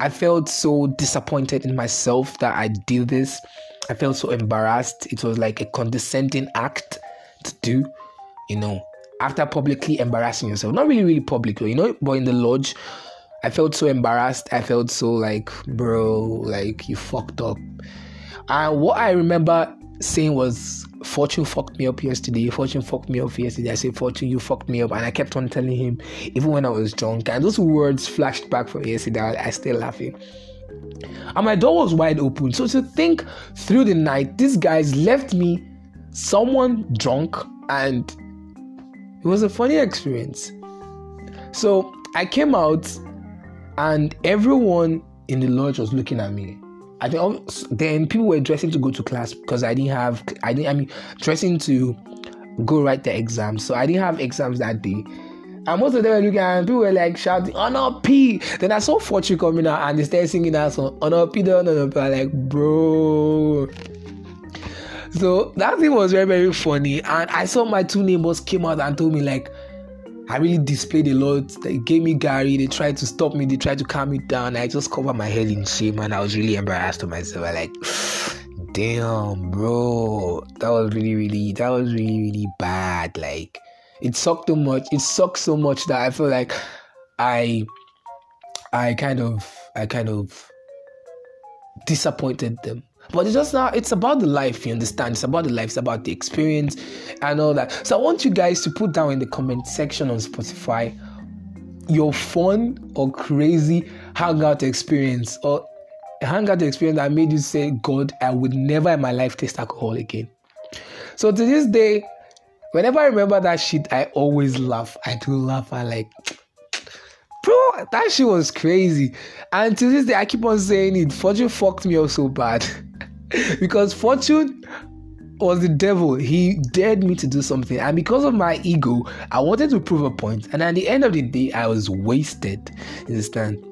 I 0.00 0.10
felt 0.10 0.48
so 0.48 0.88
disappointed 0.98 1.64
in 1.64 1.74
myself 1.74 2.38
that 2.38 2.54
I 2.54 2.68
did 2.68 3.08
this. 3.08 3.40
I 3.90 3.94
felt 3.94 4.16
so 4.16 4.30
embarrassed. 4.30 5.06
It 5.10 5.24
was 5.24 5.38
like 5.38 5.60
a 5.60 5.66
condescending 5.66 6.48
act 6.54 6.98
to 7.44 7.54
do, 7.62 7.84
you 8.48 8.56
know, 8.56 8.84
after 9.20 9.46
publicly 9.46 9.98
embarrassing 9.98 10.48
yourself. 10.48 10.74
Not 10.74 10.86
really, 10.88 11.04
really 11.04 11.20
publicly, 11.20 11.70
you 11.70 11.76
know, 11.76 11.96
but 12.02 12.12
in 12.12 12.24
the 12.24 12.32
lodge, 12.32 12.74
I 13.44 13.50
felt 13.50 13.74
so 13.74 13.86
embarrassed. 13.86 14.48
I 14.52 14.60
felt 14.60 14.90
so 14.90 15.12
like, 15.12 15.50
bro, 15.66 16.24
like 16.44 16.88
you 16.88 16.96
fucked 16.96 17.40
up. 17.40 17.56
And 18.48 18.80
what 18.80 18.98
I 18.98 19.10
remember 19.10 19.74
saying 20.00 20.34
was, 20.34 20.86
Fortune 21.04 21.44
fucked 21.44 21.78
me 21.78 21.86
up 21.86 22.02
yesterday. 22.02 22.50
Fortune 22.50 22.82
fucked 22.82 23.08
me 23.08 23.20
up 23.20 23.38
yesterday. 23.38 23.70
I 23.70 23.74
said, 23.74 23.96
Fortune, 23.96 24.28
you 24.28 24.40
fucked 24.40 24.68
me 24.68 24.82
up. 24.82 24.90
And 24.90 25.04
I 25.04 25.10
kept 25.10 25.36
on 25.36 25.48
telling 25.48 25.76
him, 25.76 26.00
even 26.34 26.50
when 26.50 26.64
I 26.64 26.70
was 26.70 26.92
drunk. 26.92 27.28
And 27.28 27.44
those 27.44 27.58
words 27.58 28.08
flashed 28.08 28.50
back 28.50 28.68
from 28.68 28.84
yesterday. 28.84 29.20
I, 29.20 29.46
I 29.46 29.50
still 29.50 29.76
laughing. 29.76 30.18
And 31.36 31.44
my 31.44 31.54
door 31.54 31.76
was 31.76 31.94
wide 31.94 32.18
open. 32.18 32.52
So 32.52 32.66
to 32.66 32.82
think 32.82 33.24
through 33.54 33.84
the 33.84 33.94
night, 33.94 34.38
these 34.38 34.56
guys 34.56 34.94
left 34.96 35.34
me 35.34 35.64
someone 36.10 36.86
drunk 36.94 37.36
and 37.68 38.10
it 39.22 39.26
was 39.26 39.42
a 39.42 39.48
funny 39.48 39.76
experience. 39.76 40.52
So 41.52 41.94
I 42.14 42.24
came 42.24 42.54
out 42.54 42.96
and 43.76 44.14
everyone 44.24 45.02
in 45.28 45.40
the 45.40 45.48
lodge 45.48 45.78
was 45.78 45.92
looking 45.92 46.20
at 46.20 46.32
me. 46.32 46.58
I 47.00 47.08
think 47.08 47.48
then 47.70 48.06
people 48.08 48.26
were 48.26 48.40
dressing 48.40 48.70
to 48.72 48.78
go 48.78 48.90
to 48.90 49.02
class 49.02 49.32
because 49.32 49.62
I 49.62 49.74
didn't 49.74 49.92
have 49.92 50.24
I 50.42 50.52
didn't 50.52 50.68
I 50.68 50.72
mean 50.74 50.90
dressing 51.18 51.58
to 51.60 51.96
go 52.64 52.82
write 52.82 53.04
the 53.04 53.16
exams. 53.16 53.64
So 53.64 53.74
I 53.74 53.86
didn't 53.86 54.02
have 54.02 54.18
exams 54.18 54.58
that 54.58 54.82
day. 54.82 55.04
And 55.68 55.80
most 55.82 55.94
of 55.94 56.02
them 56.02 56.12
were 56.12 56.22
looking 56.22 56.38
and 56.38 56.66
people 56.66 56.80
were 56.80 56.92
like 56.92 57.18
shouting, 57.18 57.54
Honor 57.54 58.00
P. 58.00 58.38
Then 58.58 58.72
I 58.72 58.78
saw 58.78 58.98
Fortune 58.98 59.38
coming 59.38 59.66
out 59.66 59.86
and 59.86 59.98
they 59.98 60.04
started 60.04 60.28
singing 60.28 60.52
that 60.52 60.72
song, 60.72 60.96
Honor 61.02 61.26
P, 61.26 61.40
Honor 61.42 61.86
P. 61.88 62.00
I'm 62.00 62.10
like, 62.10 62.32
bro. 62.32 63.68
So 65.10 65.52
that 65.56 65.78
thing 65.78 65.94
was 65.94 66.12
very, 66.12 66.24
very 66.24 66.54
funny. 66.54 67.02
And 67.02 67.28
I 67.28 67.44
saw 67.44 67.66
my 67.66 67.82
two 67.82 68.02
neighbors 68.02 68.40
came 68.40 68.64
out 68.64 68.80
and 68.80 68.96
told 68.96 69.12
me, 69.12 69.20
like, 69.20 69.50
I 70.30 70.38
really 70.38 70.56
displayed 70.56 71.06
a 71.08 71.12
lot. 71.12 71.48
They 71.62 71.76
gave 71.76 72.02
me 72.02 72.14
garri. 72.14 72.56
They 72.56 72.66
tried 72.66 72.96
to 72.98 73.06
stop 73.06 73.34
me. 73.34 73.44
They 73.44 73.58
tried 73.58 73.78
to 73.78 73.84
calm 73.84 74.08
me 74.08 74.18
down. 74.20 74.56
I 74.56 74.68
just 74.68 74.90
covered 74.90 75.14
my 75.14 75.26
head 75.26 75.48
in 75.48 75.66
shame 75.66 75.98
and 75.98 76.14
I 76.14 76.20
was 76.20 76.34
really 76.34 76.56
embarrassed 76.56 77.00
to 77.00 77.06
myself. 77.06 77.44
I 77.44 77.52
like, 77.52 77.74
damn, 78.72 79.50
bro, 79.50 80.44
that 80.60 80.70
was 80.70 80.94
really, 80.94 81.14
really, 81.14 81.52
that 81.52 81.68
was 81.68 81.92
really, 81.92 82.20
really 82.20 82.46
bad. 82.58 83.18
Like, 83.18 83.58
it 84.00 84.16
sucked 84.16 84.48
so 84.48 84.56
much. 84.56 84.86
It 84.92 85.00
sucked 85.00 85.38
so 85.38 85.56
much 85.56 85.84
that 85.86 86.00
I 86.00 86.10
feel 86.10 86.28
like 86.28 86.52
I, 87.18 87.66
I 88.72 88.94
kind 88.94 89.20
of, 89.20 89.56
I 89.74 89.86
kind 89.86 90.08
of 90.08 90.50
disappointed 91.86 92.58
them. 92.62 92.82
But 93.10 93.24
it's 93.26 93.34
just 93.34 93.54
now, 93.54 93.68
it's 93.68 93.92
about 93.92 94.20
the 94.20 94.26
life, 94.26 94.66
you 94.66 94.72
understand? 94.72 95.12
It's 95.12 95.24
about 95.24 95.44
the 95.44 95.52
life, 95.52 95.66
it's 95.66 95.76
about 95.78 96.04
the 96.04 96.12
experience 96.12 96.76
and 97.22 97.40
all 97.40 97.54
that. 97.54 97.86
So 97.86 97.98
I 97.98 98.02
want 98.02 98.24
you 98.24 98.30
guys 98.30 98.60
to 98.62 98.70
put 98.70 98.92
down 98.92 99.12
in 99.12 99.18
the 99.18 99.26
comment 99.26 99.66
section 99.66 100.10
on 100.10 100.18
Spotify 100.18 100.94
your 101.88 102.12
fun 102.12 102.78
or 102.94 103.10
crazy 103.10 103.90
hangout 104.14 104.62
experience 104.62 105.38
or 105.42 105.66
hangout 106.20 106.62
experience 106.62 106.98
that 106.98 107.10
made 107.12 107.32
you 107.32 107.38
say, 107.38 107.70
God, 107.82 108.12
I 108.20 108.30
would 108.30 108.52
never 108.52 108.90
in 108.90 109.00
my 109.00 109.12
life 109.12 109.36
taste 109.36 109.58
alcohol 109.58 109.92
again. 109.92 110.28
So 111.16 111.32
to 111.32 111.44
this 111.44 111.66
day, 111.66 112.04
whenever 112.72 113.00
I 113.00 113.06
remember 113.06 113.40
that 113.40 113.60
shit, 113.60 113.92
I 113.92 114.04
always 114.14 114.58
laugh. 114.58 114.96
I 115.06 115.16
do 115.16 115.36
laugh. 115.36 115.72
I 115.72 115.82
like, 115.82 116.10
bro, 117.42 117.86
that 117.92 118.10
shit 118.10 118.26
was 118.26 118.50
crazy. 118.50 119.14
And 119.52 119.76
to 119.78 119.90
this 119.90 120.06
day, 120.06 120.14
I 120.14 120.24
keep 120.24 120.44
on 120.44 120.58
saying 120.58 120.96
it. 120.96 121.12
Fortune 121.12 121.48
fucked 121.48 121.86
me 121.86 121.96
up 121.96 122.10
so 122.10 122.28
bad. 122.28 122.66
because 123.60 123.92
Fortune 123.92 124.64
was 125.40 125.60
the 125.60 125.68
devil. 125.68 126.14
He 126.14 126.54
dared 126.72 127.04
me 127.04 127.14
to 127.16 127.26
do 127.26 127.42
something, 127.42 127.78
and 127.78 127.94
because 127.94 128.24
of 128.24 128.34
my 128.34 128.60
ego, 128.64 129.02
I 129.30 129.40
wanted 129.40 129.70
to 129.70 129.80
prove 129.80 130.02
a 130.02 130.10
point. 130.10 130.48
And 130.52 130.62
at 130.62 130.74
the 130.74 130.88
end 130.88 131.04
of 131.04 131.12
the 131.12 131.22
day, 131.22 131.52
I 131.52 131.66
was 131.66 131.88
wasted. 131.88 132.70
You 133.02 133.14
understand? 133.14 133.64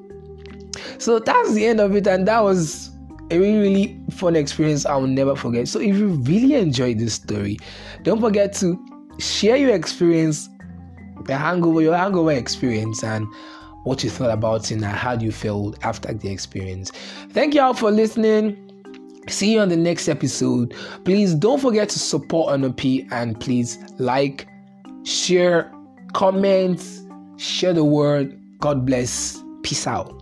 So 0.99 1.19
that's 1.19 1.53
the 1.53 1.65
end 1.65 1.81
of 1.81 1.95
it, 1.95 2.07
and 2.07 2.27
that 2.27 2.41
was 2.41 2.91
a 3.29 3.37
really, 3.37 3.59
really 3.59 3.99
fun 4.11 4.35
experience 4.35 4.85
I 4.85 4.95
will 4.95 5.07
never 5.07 5.35
forget. 5.35 5.67
So 5.67 5.79
if 5.79 5.95
you 5.95 6.07
really 6.07 6.55
enjoyed 6.55 6.99
this 6.99 7.15
story, 7.15 7.57
don't 8.03 8.21
forget 8.21 8.53
to 8.55 8.77
share 9.19 9.57
your 9.57 9.75
experience, 9.75 10.49
the 11.25 11.35
hangover, 11.35 11.81
your 11.81 11.95
hangover 11.95 12.31
experience, 12.31 13.03
and 13.03 13.27
what 13.83 14.03
you 14.03 14.09
thought 14.09 14.31
about 14.31 14.69
it 14.69 14.75
and 14.75 14.85
how 14.85 15.13
you 15.13 15.31
felt 15.31 15.77
after 15.83 16.13
the 16.13 16.29
experience. 16.29 16.91
Thank 17.31 17.53
you 17.53 17.61
all 17.61 17.73
for 17.73 17.91
listening. 17.91 18.63
See 19.27 19.53
you 19.53 19.59
on 19.59 19.69
the 19.69 19.77
next 19.77 20.07
episode. 20.07 20.73
Please 21.03 21.33
don't 21.33 21.59
forget 21.59 21.89
to 21.89 21.99
support 21.99 22.57
NOP 22.59 22.85
and 23.11 23.39
please 23.39 23.77
like, 23.97 24.47
share, 25.03 25.71
comment, 26.13 26.81
share 27.37 27.73
the 27.73 27.83
word. 27.83 28.39
God 28.59 28.85
bless. 28.85 29.41
Peace 29.63 29.85
out. 29.85 30.13